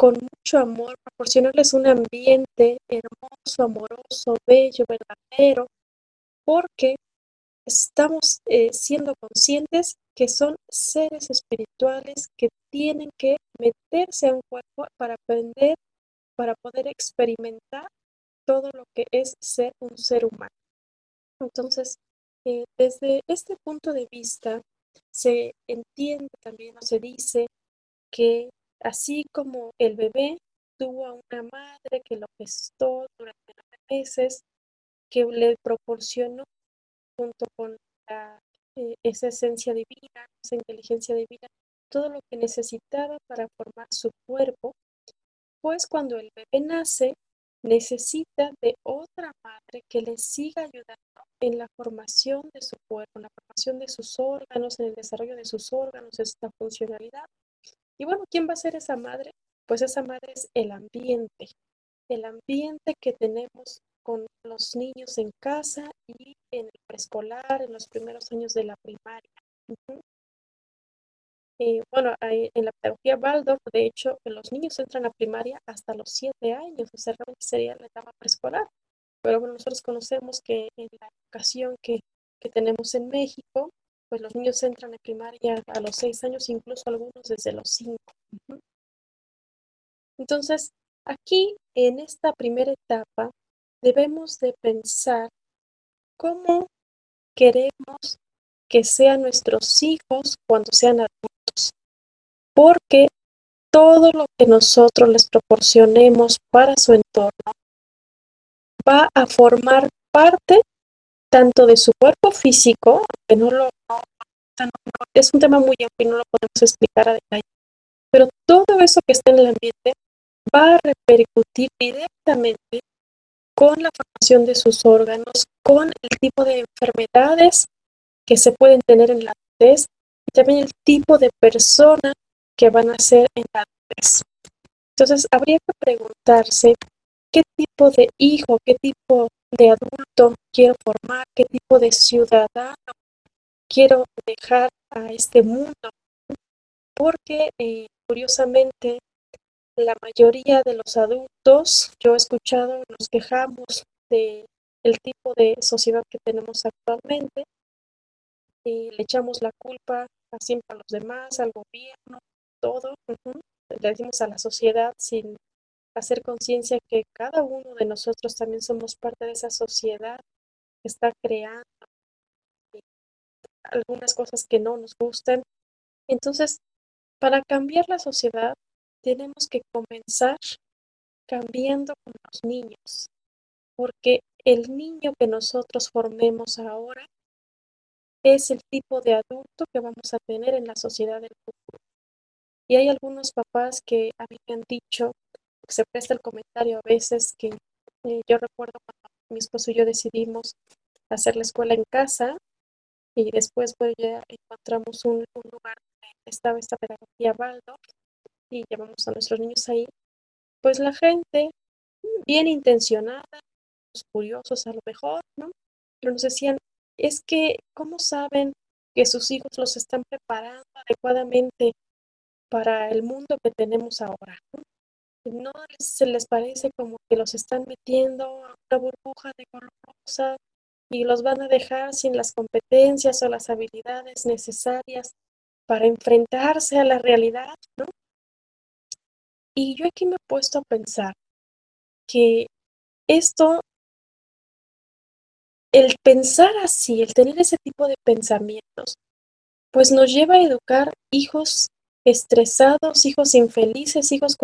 [0.00, 5.66] con mucho amor, proporcionarles un ambiente hermoso, amoroso, bello, verdadero,
[6.42, 6.96] porque
[7.66, 14.86] estamos eh, siendo conscientes que son seres espirituales que tienen que meterse a un cuerpo
[14.96, 15.74] para aprender,
[16.34, 17.86] para poder experimentar
[18.46, 20.56] todo lo que es ser un ser humano.
[21.42, 21.96] Entonces,
[22.46, 24.62] eh, desde este punto de vista,
[25.12, 27.48] se entiende también o se dice
[28.10, 28.48] que
[28.82, 30.38] así como el bebé
[30.78, 34.42] tuvo a una madre que lo gestó durante nueve meses,
[35.10, 36.44] que le proporcionó
[37.18, 37.76] junto con
[38.76, 41.48] eh, esa esencia divina, esa inteligencia divina,
[41.90, 44.72] todo lo que necesitaba para formar su cuerpo,
[45.60, 47.14] pues cuando el bebé nace,
[47.62, 50.96] necesita de otra madre que le siga ayudando
[51.42, 55.36] en la formación de su cuerpo, en la formación de sus órganos, en el desarrollo
[55.36, 57.26] de sus órganos, esta funcionalidad.
[58.00, 59.30] Y bueno, ¿quién va a ser esa madre?
[59.66, 61.48] Pues esa madre es el ambiente,
[62.08, 67.88] el ambiente que tenemos con los niños en casa y en el preescolar, en los
[67.88, 69.30] primeros años de la primaria.
[71.60, 76.08] Eh, bueno, en la pedagogía Waldorf, de hecho, los niños entran a primaria hasta los
[76.08, 78.66] siete años, o sea, realmente sería la etapa preescolar.
[79.22, 82.00] Pero bueno, nosotros conocemos que en la educación que,
[82.40, 83.68] que tenemos en México,
[84.10, 87.96] pues los niños entran a primaria a los seis años, incluso algunos desde los cinco.
[90.18, 90.72] Entonces,
[91.06, 93.30] aquí en esta primera etapa
[93.80, 95.28] debemos de pensar
[96.18, 96.66] cómo
[97.36, 98.18] queremos
[98.68, 101.70] que sean nuestros hijos cuando sean adultos,
[102.52, 103.06] porque
[103.72, 107.52] todo lo que nosotros les proporcionemos para su entorno
[108.86, 110.62] va a formar parte
[111.30, 113.70] tanto de su cuerpo físico, que no lo
[115.14, 117.42] es un tema muy amplio y no lo podemos explicar a detalle,
[118.12, 119.92] pero todo eso que está en el ambiente
[120.54, 122.80] va a repercutir directamente
[123.56, 127.66] con la formación de sus órganos, con el tipo de enfermedades
[128.26, 129.86] que se pueden tener en la adultez
[130.26, 132.12] y también el tipo de persona
[132.56, 134.22] que van a ser en la adultez.
[134.96, 136.74] Entonces, habría que preguntarse
[137.32, 142.74] qué tipo de hijo, qué tipo de adulto quiero formar, qué tipo de ciudadano
[143.68, 145.74] quiero dejar a este mundo.
[146.94, 148.98] Porque, eh, curiosamente,
[149.76, 154.44] la mayoría de los adultos, yo he escuchado, nos quejamos de
[155.02, 157.44] tipo de sociedad que tenemos actualmente
[158.64, 162.18] y le echamos la culpa a siempre a los demás, al gobierno,
[162.60, 162.94] todo.
[163.80, 165.36] Le decimos a la sociedad sin
[165.94, 170.20] hacer conciencia que cada uno de nosotros también somos parte de esa sociedad
[170.82, 171.64] que está creando
[173.64, 175.42] algunas cosas que no nos gustan.
[176.08, 176.58] Entonces,
[177.20, 178.54] para cambiar la sociedad,
[179.02, 180.36] tenemos que comenzar
[181.28, 183.08] cambiando con los niños,
[183.76, 187.06] porque el niño que nosotros formemos ahora
[188.24, 191.82] es el tipo de adulto que vamos a tener en la sociedad del futuro.
[192.68, 195.12] Y hay algunos papás que a mí me han dicho,
[195.72, 197.48] se presta el comentario a veces que
[198.04, 200.54] eh, yo recuerdo cuando mi esposo y yo decidimos
[201.10, 202.36] hacer la escuela en casa
[203.14, 207.80] y después pues ya encontramos un, lugar donde estaba esta pedagogía Waldorf
[208.50, 209.86] y llevamos a nuestros niños ahí,
[210.60, 211.50] pues la gente
[212.26, 213.24] bien intencionada,
[214.12, 215.50] curiosos a lo mejor, ¿no?
[216.00, 216.58] Pero nos decían,
[216.98, 218.52] es que, ¿cómo saben
[218.94, 221.72] que sus hijos los están preparando adecuadamente
[222.50, 224.38] para el mundo que tenemos ahora?
[224.56, 224.62] ¿No,
[225.78, 230.36] se les parece como que los están metiendo a una burbuja de color rosa
[230.90, 235.12] y los van a dejar sin las competencias o las habilidades necesarias
[235.66, 237.86] para enfrentarse a la realidad, ¿no?
[239.54, 241.12] Y yo aquí me he puesto a pensar
[242.08, 242.46] que
[243.08, 243.60] esto,
[245.72, 248.94] el pensar así, el tener ese tipo de pensamientos,
[249.72, 251.68] pues nos lleva a educar hijos
[252.04, 254.36] estresados, hijos infelices, hijos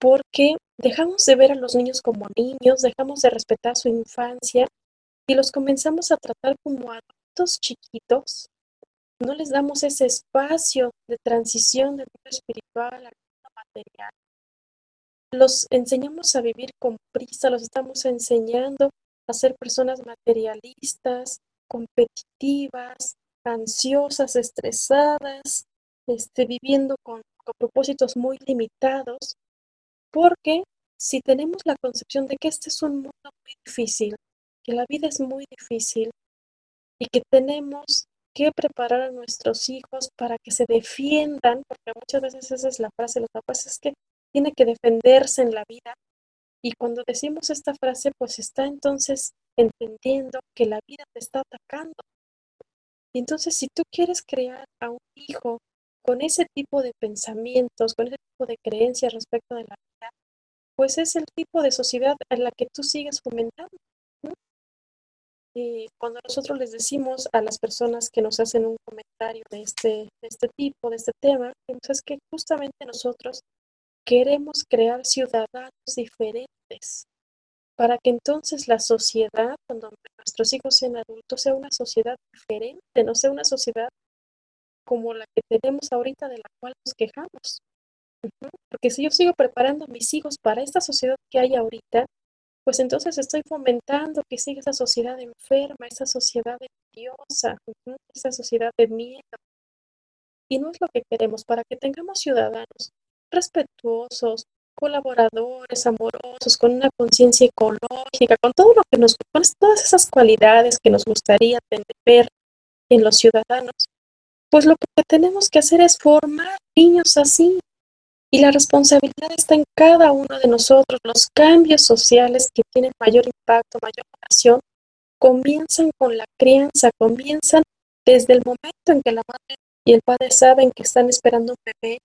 [0.00, 4.66] porque dejamos de ver a los niños como niños, dejamos de respetar su infancia
[5.26, 8.48] y los comenzamos a tratar como adultos chiquitos,
[9.20, 14.10] no les damos ese espacio de transición del mundo espiritual al mundo material.
[15.32, 18.90] Los enseñamos a vivir con prisa, los estamos enseñando
[19.28, 25.64] a ser personas materialistas, competitivas, ansiosas, estresadas,
[26.06, 27.20] este, viviendo con,
[27.58, 29.36] propósitos muy limitados,
[30.10, 30.64] porque
[30.98, 34.16] si tenemos la concepción de que este es un mundo muy difícil,
[34.64, 36.10] que la vida es muy difícil
[36.98, 42.50] y que tenemos que preparar a nuestros hijos para que se defiendan, porque muchas veces
[42.50, 43.94] esa es la frase de los papás, es que
[44.32, 45.94] tiene que defenderse en la vida.
[46.62, 51.94] Y cuando decimos esta frase, pues está entonces entendiendo que la vida te está atacando.
[53.14, 55.58] Y entonces si tú quieres crear a un hijo
[56.08, 60.10] con ese tipo de pensamientos, con ese tipo de creencias respecto de la vida,
[60.74, 63.76] pues es el tipo de sociedad en la que tú sigues fomentando.
[65.54, 69.88] Y cuando nosotros les decimos a las personas que nos hacen un comentario de este,
[70.22, 73.42] de este tipo, de este tema, pues es que justamente nosotros
[74.06, 77.04] queremos crear ciudadanos diferentes
[77.76, 83.14] para que entonces la sociedad, cuando nuestros hijos sean adultos, sea una sociedad diferente, no
[83.14, 83.90] sea una sociedad
[84.88, 87.60] como la que tenemos ahorita de la cual nos quejamos.
[88.70, 92.06] Porque si yo sigo preparando a mis hijos para esta sociedad que hay ahorita,
[92.64, 97.58] pues entonces estoy fomentando que siga esa sociedad enferma, esa sociedad envidiosa,
[98.14, 99.20] esa sociedad de miedo.
[100.50, 102.92] Y no es lo que queremos para que tengamos ciudadanos
[103.30, 110.10] respetuosos, colaboradores, amorosos, con una conciencia ecológica, con todo lo que nos, con todas esas
[110.10, 112.28] cualidades que nos gustaría tener
[112.90, 113.74] en los ciudadanos,
[114.50, 117.58] pues lo que tenemos que hacer es formar niños así,
[118.30, 121.00] y la responsabilidad está en cada uno de nosotros.
[121.02, 124.60] Los cambios sociales que tienen mayor impacto, mayor acción,
[125.18, 127.62] comienzan con la crianza, comienzan
[128.06, 131.72] desde el momento en que la madre y el padre saben que están esperando un
[131.82, 131.98] bebé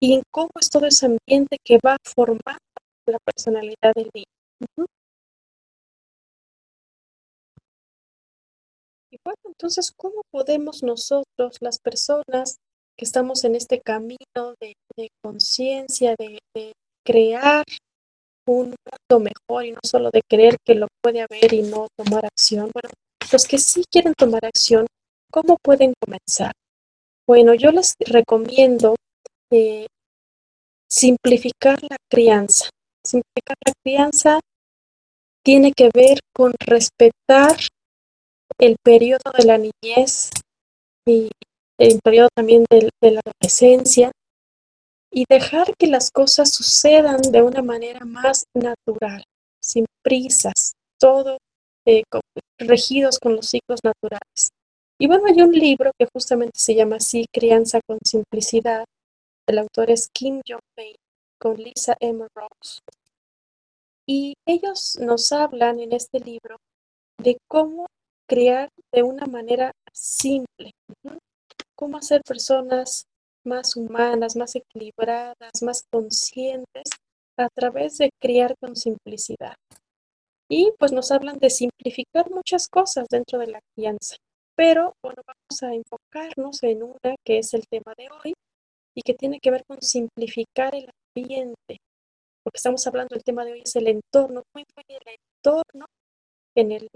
[0.00, 2.60] y en cómo es todo ese ambiente que va formando
[3.06, 4.86] la personalidad del niño.
[9.24, 12.58] Bueno, entonces, ¿cómo podemos nosotros, las personas,
[13.00, 14.74] que estamos en este camino de,
[15.22, 16.38] conciencia, de,
[17.02, 17.64] crear
[18.46, 18.74] un
[19.10, 22.70] mundo mejor y no solo de creer que lo puede haber y no tomar acción.
[22.74, 22.90] Bueno,
[23.32, 24.86] los que sí quieren tomar acción,
[25.32, 26.52] ¿cómo pueden comenzar?
[27.26, 28.96] Bueno, yo les recomiendo
[29.50, 29.86] eh,
[30.90, 32.68] simplificar la crianza.
[33.02, 34.40] Simplificar la crianza
[35.42, 37.56] tiene que ver con respetar
[38.58, 40.30] el periodo de la niñez
[41.06, 41.30] y,
[41.78, 44.12] el periodo también de, la adolescencia,
[45.10, 49.24] y dejar que las cosas sucedan de una manera más natural,
[49.60, 51.38] sin prisas, todo
[51.86, 52.02] eh,
[52.58, 54.50] regidos con los ciclos naturales.
[54.98, 58.84] Y bueno, hay un libro que justamente se llama así, Crianza con Simplicidad,
[59.46, 60.94] el autor es Kim Jong-pei,
[61.40, 62.26] con Lisa M.
[62.34, 62.80] Rose.
[64.06, 66.58] Y ellos nos hablan en este libro
[67.18, 67.86] de cómo
[68.30, 70.70] criar de una manera simple,
[71.74, 73.06] cómo hacer personas
[73.44, 76.84] más humanas, más equilibradas, más conscientes
[77.36, 79.56] a través de criar con simplicidad.
[80.48, 84.14] Y pues nos hablan de simplificar muchas cosas dentro de la crianza.
[84.54, 88.34] Pero bueno, vamos a enfocarnos en una que es el tema de hoy
[88.94, 91.78] y que tiene que ver con simplificar el ambiente.
[92.44, 95.86] Porque estamos hablando, el tema de hoy es el entorno, cómo influye el entorno
[96.54, 96.88] en el.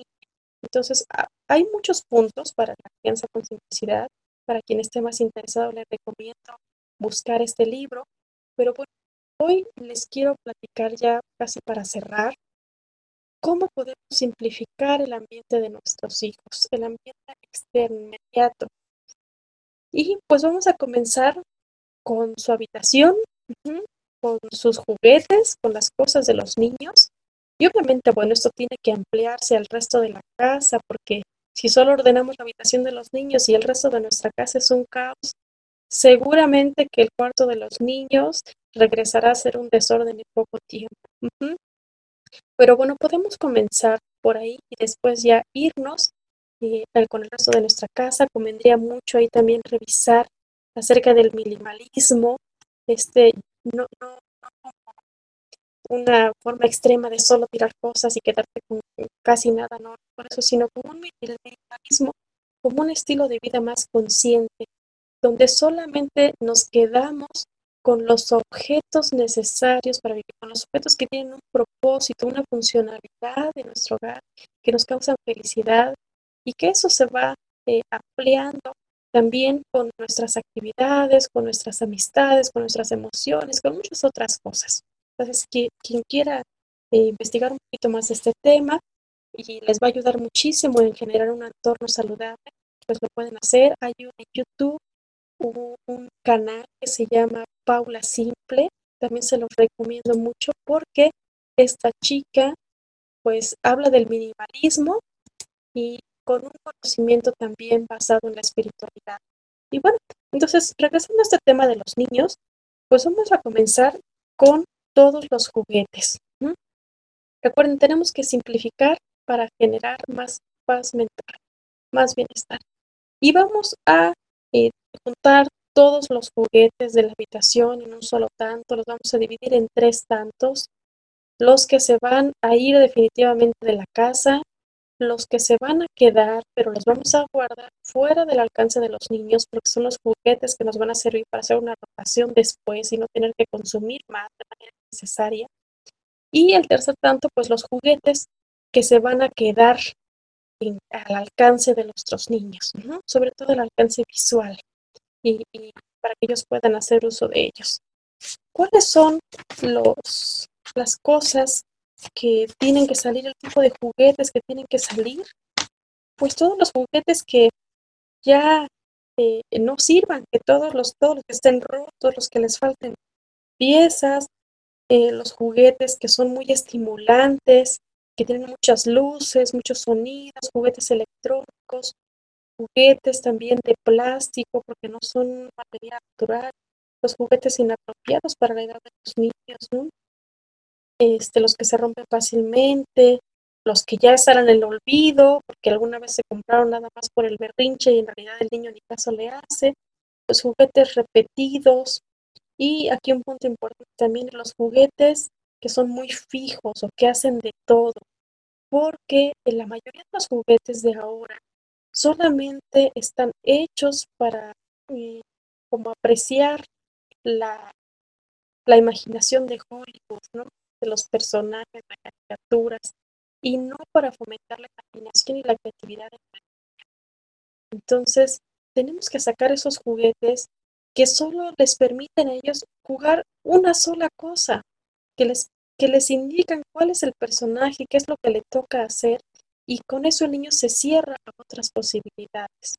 [0.64, 1.06] Entonces,
[1.48, 4.08] hay muchos puntos para la crianza con simplicidad
[4.46, 6.58] para quien esté más interesado, les recomiendo
[6.98, 8.04] buscar este libro.
[8.56, 8.72] Pero
[9.40, 12.34] hoy les quiero platicar ya casi para cerrar
[13.42, 18.68] cómo podemos simplificar el ambiente de nuestros hijos, el ambiente externo, inmediato.
[19.92, 21.42] Y pues vamos a comenzar
[22.04, 23.16] con su habitación,
[24.22, 27.10] con sus juguetes, con las cosas de los niños.
[27.58, 31.22] Y obviamente, bueno, esto tiene que ampliarse al resto de la casa porque
[31.56, 34.70] si solo ordenamos la habitación de los niños y el resto de nuestra casa es
[34.70, 35.32] un caos,
[35.88, 38.40] seguramente que el cuarto de los niños
[38.74, 40.96] regresará a ser un desorden en poco tiempo.
[42.56, 46.10] Pero bueno, podemos comenzar por ahí y después ya irnos
[46.60, 48.26] eh, con el resto de nuestra casa.
[48.32, 50.26] Convendría mucho ahí también revisar
[50.76, 52.38] acerca del minimalismo,
[52.88, 53.32] este,
[53.64, 54.70] no, no, no
[55.88, 58.80] una forma extrema de solo tirar cosas y quedarte con
[59.22, 62.12] casi nada, no por eso, sino como un minimalismo,
[62.62, 64.66] como un estilo de vida más consciente,
[65.22, 67.28] donde solamente nos quedamos
[67.82, 73.52] con los objetos necesarios para vivir, con los objetos que tienen un propósito, una funcionalidad
[73.54, 74.20] en nuestro hogar,
[74.62, 75.94] que nos causan felicidad
[76.46, 77.34] y que eso se va
[77.66, 78.72] eh, ampliando
[79.12, 84.82] también con nuestras actividades, con nuestras amistades, con nuestras emociones, con muchas otras cosas.
[85.18, 86.42] Entonces, quien quiera
[86.90, 88.78] eh, investigar un poquito más este tema
[89.36, 92.50] y les va a ayudar muchísimo en generar un entorno saludable,
[92.86, 93.74] pues lo pueden hacer.
[93.80, 94.78] Hay un en YouTube
[95.38, 98.68] un, canal que se llama Paula Simple.
[99.00, 101.10] También se los recomiendo mucho porque
[101.58, 102.54] esta chica
[103.22, 105.00] pues habla del minimalismo
[105.74, 109.18] y con un conocimiento también basado en la espiritualidad.
[109.70, 109.98] Y bueno,
[110.32, 112.36] entonces regresando a este tema de los niños,
[112.88, 113.98] pues vamos a comenzar
[114.36, 114.64] con
[114.94, 116.18] todos los juguetes.
[117.42, 121.36] Recuerden, tenemos que simplificar para generar más paz mental,
[121.92, 122.58] más bienestar.
[123.20, 124.14] Y vamos a
[124.52, 124.70] eh,
[125.04, 129.52] juntar todos los juguetes de la habitación en un solo tanto, los vamos a dividir
[129.52, 130.66] en tres tantos,
[131.38, 134.42] los que se van a ir definitivamente de la casa,
[135.04, 138.88] los que se van a quedar, pero los vamos a guardar fuera del alcance de
[138.88, 142.32] los niños, porque son los juguetes que nos van a servir para hacer una rotación
[142.34, 145.46] después y no tener que consumir más de manera necesaria.
[146.32, 148.26] Y el tercer tanto, pues los juguetes
[148.72, 149.78] que se van a quedar
[150.90, 152.72] al alcance de nuestros niños,
[153.06, 154.58] sobre todo el alcance visual
[155.22, 155.42] y,
[156.00, 157.80] para que ellos puedan hacer uso de ellos.
[158.52, 159.20] ¿Cuáles son
[159.62, 161.62] los, las cosas
[162.14, 165.22] que tienen que salir, el tipo de juguetes que tienen que salir?
[166.16, 167.50] Pues todos los juguetes que
[168.24, 168.66] ya
[169.18, 172.94] eh, no sirvan, que todos los, todos los que estén rotos, los que les falten
[173.58, 174.26] piezas,
[174.88, 177.78] eh, los juguetes que son muy estimulantes,
[178.16, 181.94] que tienen muchas luces, muchos sonidos, juguetes electrónicos,
[182.56, 186.50] juguetes también de plástico porque no son material natural,
[187.02, 189.88] los juguetes inapropiados para la edad de los niños, ¿no?
[191.04, 193.20] Este, los que se rompen fácilmente,
[193.64, 197.26] los que ya están en el olvido porque alguna vez se compraron nada más por
[197.26, 199.74] el berrinche y en realidad el niño ni caso le hace,
[200.28, 202.00] los juguetes repetidos
[202.58, 205.28] y aquí un punto importante también los juguetes
[205.60, 207.94] que son muy fijos o que hacen de todo,
[208.70, 211.38] porque en la mayoría de los juguetes de ahora
[211.92, 214.52] solamente están hechos para
[214.88, 215.20] eh,
[215.70, 216.64] como apreciar
[217.24, 217.72] la,
[218.66, 220.44] la imaginación de Hollywood, ¿no?
[220.80, 222.94] De los personajes, de las caricaturas,
[223.42, 226.08] y no para fomentar la imaginación y la creatividad.
[227.72, 228.40] Entonces,
[228.74, 230.48] tenemos que sacar esos juguetes
[230.94, 234.62] que solo les permiten a ellos jugar una sola cosa,
[235.16, 238.82] que les, que les indican cuál es el personaje, qué es lo que le toca
[238.82, 239.20] hacer
[239.66, 242.76] y con eso el niño se cierra a otras posibilidades.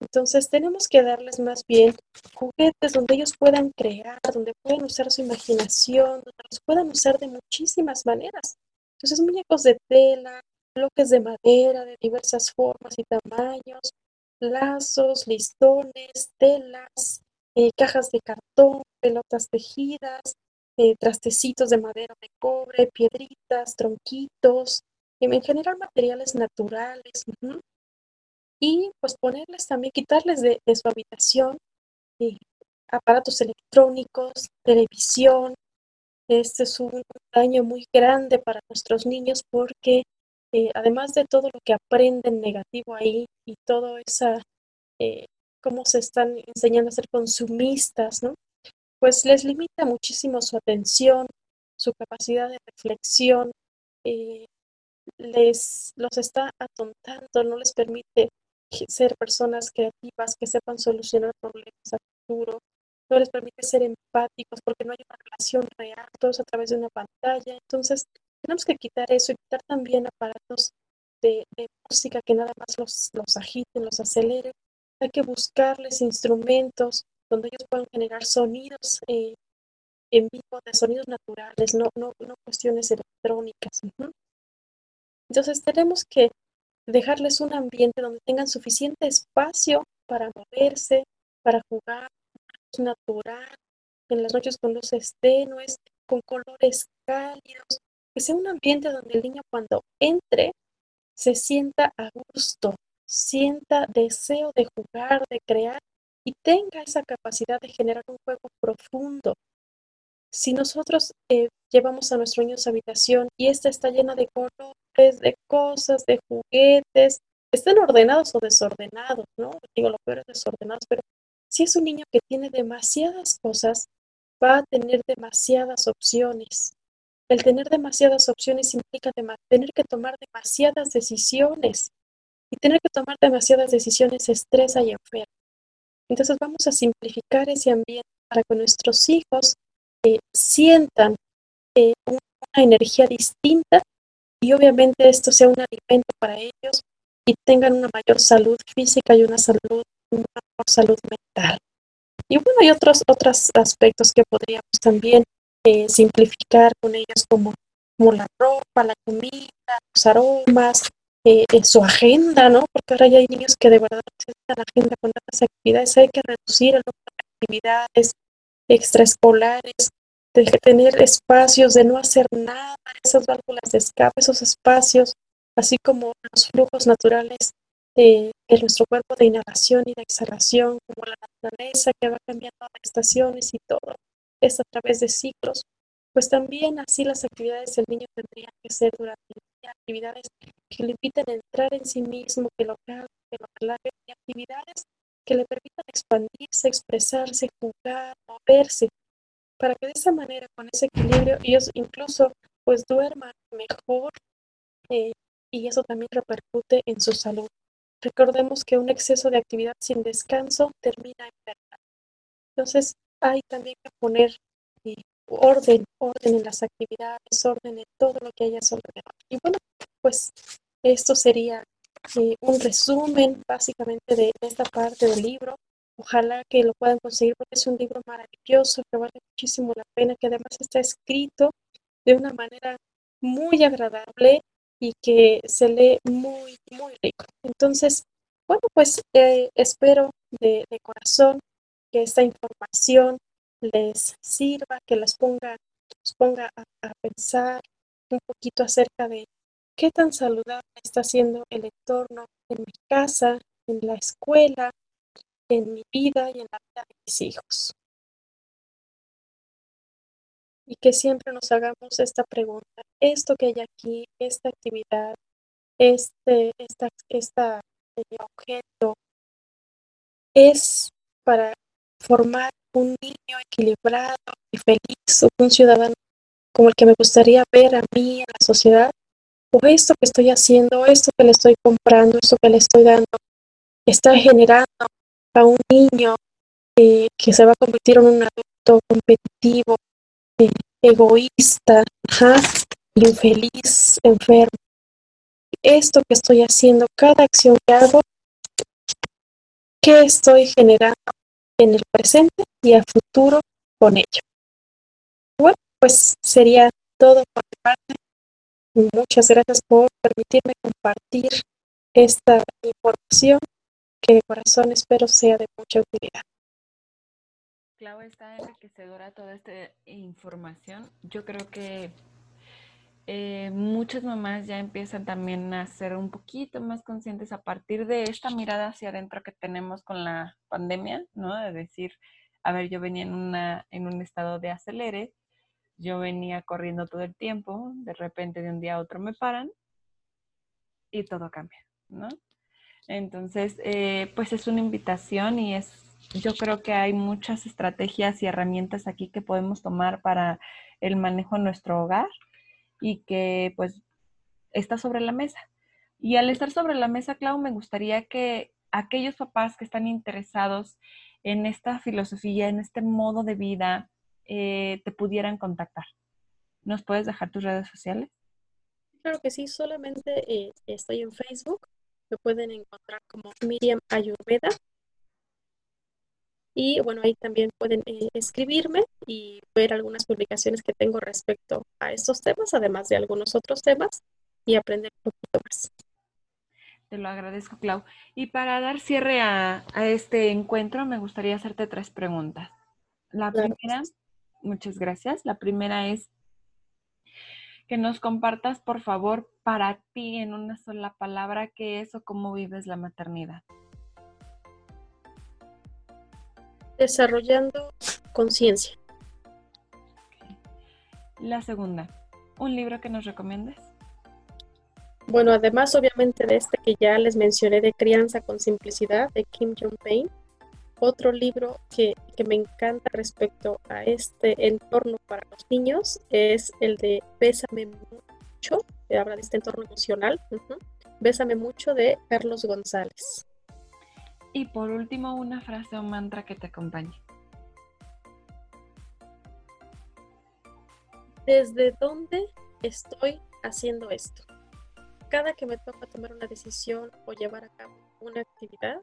[0.00, 1.94] Entonces tenemos que darles más bien
[2.34, 7.28] juguetes donde ellos puedan crear, donde puedan usar su imaginación, donde los puedan usar de
[7.28, 8.56] muchísimas maneras.
[8.96, 10.40] Entonces muñecos de tela,
[10.74, 13.92] bloques de madera de diversas formas y tamaños,
[14.40, 17.22] lazos, listones, telas,
[17.56, 20.34] eh, cajas de cartón, pelotas tejidas,
[20.76, 24.82] eh, trastecitos de madera de cobre, piedritas, tronquitos,
[25.20, 27.24] en general materiales naturales.
[28.60, 31.58] Y pues ponerles también, quitarles de, su habitación
[32.20, 32.36] eh,
[32.90, 35.54] aparatos electrónicos, televisión.
[36.28, 40.02] Este es un daño muy grande para nuestros niños porque
[40.52, 44.42] eh, además de todo lo que aprenden negativo ahí y todo esa,
[45.00, 45.26] eh,
[45.62, 48.34] cómo se están enseñando a ser consumistas, ¿no?
[48.98, 51.26] Pues les limita muchísimo su atención,
[51.78, 53.52] su capacidad de reflexión,
[55.18, 58.28] les los está atontando, no les permite
[58.88, 62.58] ser personas creativas que sepan solucionar problemas a futuro,
[63.10, 66.76] no les permite ser empáticos porque no hay una relación real, todo a través de
[66.76, 67.58] una pantalla.
[67.62, 68.04] Entonces,
[68.42, 70.72] tenemos que quitar eso y quitar también aparatos
[71.22, 71.44] de,
[71.88, 74.52] música que nada más los, los agiten, los aceleren.
[75.00, 79.34] Hay que buscarles instrumentos donde ellos puedan generar sonidos eh,
[80.10, 83.80] en vivo, de sonidos naturales, no, no, no cuestiones electrónicas.
[85.28, 86.30] Entonces tenemos que
[86.92, 91.04] dejarles un ambiente donde tengan suficiente espacio para moverse,
[91.42, 92.08] para jugar,
[92.78, 93.54] natural,
[94.10, 95.76] en las noches con luces tenues,
[96.06, 97.80] con colores cálidos,
[98.14, 100.52] que sea un ambiente donde el niño cuando entre
[101.14, 102.74] se sienta a gusto,
[103.06, 105.80] sienta deseo de jugar, de crear
[106.24, 109.34] y tenga esa capacidad de generar un juego profundo.
[110.32, 114.28] Si nosotros eh, llevamos a nuestro niño a su habitación y esta está llena de
[114.28, 117.20] colores, de cosas, de juguetes,
[117.52, 119.50] estén ordenados o desordenados, ¿no?
[119.74, 121.02] Digo, lo peor es desordenados, pero
[121.48, 123.86] si es un niño que tiene demasiadas cosas,
[124.42, 126.74] va a tener demasiadas opciones.
[127.30, 129.10] El tener demasiadas opciones implica
[129.50, 131.90] tener que tomar demasiadas decisiones
[132.50, 135.32] y tener que tomar demasiadas decisiones estresa y enferma.
[136.08, 139.54] Entonces vamos a simplificar ese ambiente para que nuestros hijos
[140.04, 141.16] eh, sientan
[141.76, 143.82] eh, una energía distinta
[144.40, 146.82] y obviamente esto sea un alimento para ellos
[147.26, 151.58] y tengan una mayor salud física y una salud, una mejor salud mental.
[152.28, 155.24] Y bueno, hay otros, otros aspectos que podríamos también
[155.64, 157.54] eh, simplificar con ellos como,
[157.98, 160.88] como la ropa, la comida, los aromas,
[161.24, 162.64] eh, su agenda, ¿no?
[162.72, 165.96] Porque ahora ya hay niños que de verdad necesitan la agenda con tantas actividades.
[165.96, 168.12] Hay que reducir el número de actividades
[168.68, 169.90] extraescolares,
[170.34, 175.14] de tener espacios, de no hacer nada, esas válvulas de escape, esos espacios,
[175.56, 177.52] así como los flujos naturales
[177.96, 182.80] de, nuestro cuerpo de inhalación y de exhalación, como la naturaleza que va cambiando de
[182.82, 183.96] estaciones y todo,
[184.40, 185.62] es a través de ciclos,
[186.12, 190.26] pues también así las actividades del niño tendrían que ser durante el día, actividades
[190.70, 194.12] que le inviten a entrar en sí mismo, que lo calmen, que lo relajen, y
[194.12, 194.84] actividades
[195.26, 198.88] que le permitan expandirse, expresarse, jugar, moverse,
[199.58, 202.32] para que de esa manera, con ese equilibrio, ellos incluso
[202.64, 204.12] pues duerman mejor
[204.90, 205.12] eh,
[205.50, 207.48] y eso también repercute en su salud.
[208.02, 211.78] Recordemos que un exceso de actividad sin descanso termina enfermedad.
[212.54, 214.36] Entonces, hay también que poner
[214.84, 219.14] eh, orden, orden en las actividades, orden en todo lo que haya alrededor.
[219.28, 219.58] Y bueno,
[220.00, 220.32] pues
[220.82, 221.64] esto sería
[222.16, 225.56] eh, un resumen básicamente de esta parte del libro.
[225.98, 230.14] Ojalá que lo puedan conseguir porque es un libro maravilloso que vale muchísimo la pena,
[230.18, 231.50] que además está escrito
[232.04, 232.76] de una manera
[233.20, 234.42] muy agradable
[234.80, 237.24] y que se lee muy, muy rico.
[237.42, 238.04] Entonces,
[238.46, 241.40] bueno, pues eh, espero de, corazón
[241.92, 243.18] que esta información
[243.60, 245.56] les sirva, que las ponga,
[246.16, 247.60] ponga a, pensar
[248.10, 249.26] un poquito acerca de
[249.76, 254.70] qué tan saludable está siendo el entorno en mi casa, en la escuela,
[255.48, 257.72] en mi vida y en la vida de mis hijos.
[260.66, 265.14] Y que siempre nos hagamos esta pregunta, esto que hay aquí, esta actividad,
[265.78, 267.60] este esta, esta,
[268.20, 268.94] objeto,
[270.34, 270.90] es
[271.24, 271.54] para
[272.00, 274.16] formar un niño equilibrado
[274.52, 275.94] y feliz o un ciudadano
[276.54, 278.90] como el que me gustaría ver a mí en la sociedad,
[279.52, 283.06] o esto que estoy haciendo, esto que le estoy comprando, esto que le estoy dando,
[283.86, 284.66] está generando
[285.34, 286.16] a un niño
[286.76, 289.76] eh, que se va a convertir en un adulto competitivo,
[290.38, 290.50] eh,
[290.82, 291.84] egoísta,
[292.94, 294.58] infeliz, enfermo.
[295.62, 298.00] Esto que estoy haciendo, cada acción que hago,
[299.82, 300.94] ¿qué estoy generando
[301.58, 303.40] en el presente y a futuro
[303.80, 304.20] con ello?
[305.40, 307.94] Bueno, pues sería todo por mi parte.
[308.94, 311.42] Muchas gracias por permitirme compartir
[311.92, 313.40] esta información
[314.08, 316.22] que de corazón espero sea de mucha utilidad.
[317.76, 319.52] Clau, está enriquecedora toda esta
[319.84, 320.90] información.
[321.02, 321.92] Yo creo que
[323.06, 328.04] eh, muchas mamás ya empiezan también a ser un poquito más conscientes a partir de
[328.04, 331.36] esta mirada hacia adentro que tenemos con la pandemia, ¿no?
[331.36, 331.92] De decir,
[332.42, 335.12] a ver, yo venía en, una, en un estado de acelere,
[335.76, 339.50] yo venía corriendo todo el tiempo, de repente de un día a otro me paran
[340.90, 342.08] y todo cambia, ¿no?
[342.88, 345.70] Entonces, eh, pues es una invitación y es,
[346.14, 350.40] yo creo que hay muchas estrategias y herramientas aquí que podemos tomar para
[350.80, 352.08] el manejo de nuestro hogar
[352.80, 353.82] y que pues
[354.52, 355.38] está sobre la mesa.
[355.98, 360.78] Y al estar sobre la mesa, Clau, me gustaría que aquellos papás que están interesados
[361.24, 363.90] en esta filosofía, en este modo de vida,
[364.24, 365.84] eh, te pudieran contactar.
[366.62, 368.08] ¿Nos puedes dejar tus redes sociales?
[369.02, 371.68] Claro que sí, solamente eh, estoy en Facebook
[372.10, 374.48] me pueden encontrar como Miriam Ayurveda.
[376.54, 381.92] Y bueno, ahí también pueden eh, escribirme y ver algunas publicaciones que tengo respecto a
[381.92, 384.02] estos temas, además de algunos otros temas,
[384.44, 385.72] y aprender un poquito más.
[386.88, 387.84] Te lo agradezco, Clau.
[388.14, 392.50] Y para dar cierre a, este encuentro, me gustaría hacerte tres preguntas.
[393.10, 393.82] La primera,
[394.42, 395.20] muchas gracias.
[395.24, 396.10] La primera es,
[397.68, 402.32] que nos compartas, por favor, para ti en una sola palabra, qué es o cómo
[402.32, 403.42] vives la maternidad.
[406.78, 407.74] Desarrollando
[408.12, 408.76] conciencia.
[411.20, 411.88] La segunda,
[412.38, 413.58] ¿un libro que nos recomiendes?
[415.06, 419.54] Bueno, además obviamente de este que ya les mencioné de Crianza con Simplicidad de Kim
[419.58, 420.10] Jong-un,
[420.80, 421.94] otro libro que,
[422.26, 428.58] me encanta respecto a este entorno para los niños es el de Bésame mucho,
[428.88, 430.20] que habla de este entorno emocional.
[431.00, 433.26] Bésame mucho de Carlos González.
[434.32, 437.00] Y por último, una frase o mantra que te acompañe.
[441.24, 442.26] ¿Desde dónde
[442.62, 444.24] estoy haciendo esto?
[445.08, 448.80] Cada que me toca tomar una decisión o llevar a cabo una actividad,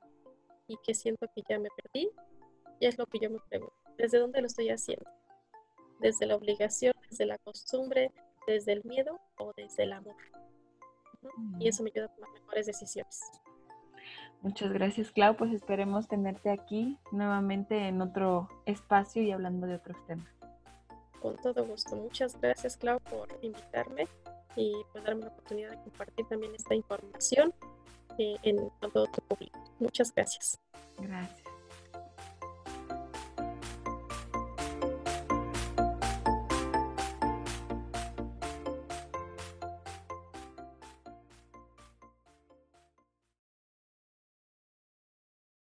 [0.67, 2.09] y que siento que ya me perdí,
[2.79, 3.75] y es lo que yo me pregunto.
[3.97, 5.09] ¿Desde dónde lo estoy haciendo?
[5.99, 8.11] ¿Desde la obligación, desde la costumbre,
[8.47, 10.15] desde el miedo o desde el amor?
[11.59, 13.21] Y eso me ayuda a tomar mejores decisiones.
[14.41, 15.35] Muchas gracias, Clau.
[15.35, 20.29] Pues esperemos tenerte aquí nuevamente en otro espacio y hablando de otros temas.
[21.21, 21.95] Con todo gusto.
[21.95, 24.07] Muchas gracias, Clau, por invitarme
[24.55, 27.53] y por darme la oportunidad de compartir también esta información
[28.17, 29.59] en todo tu público.
[29.79, 30.59] Muchas gracias.
[30.97, 31.44] Gracias.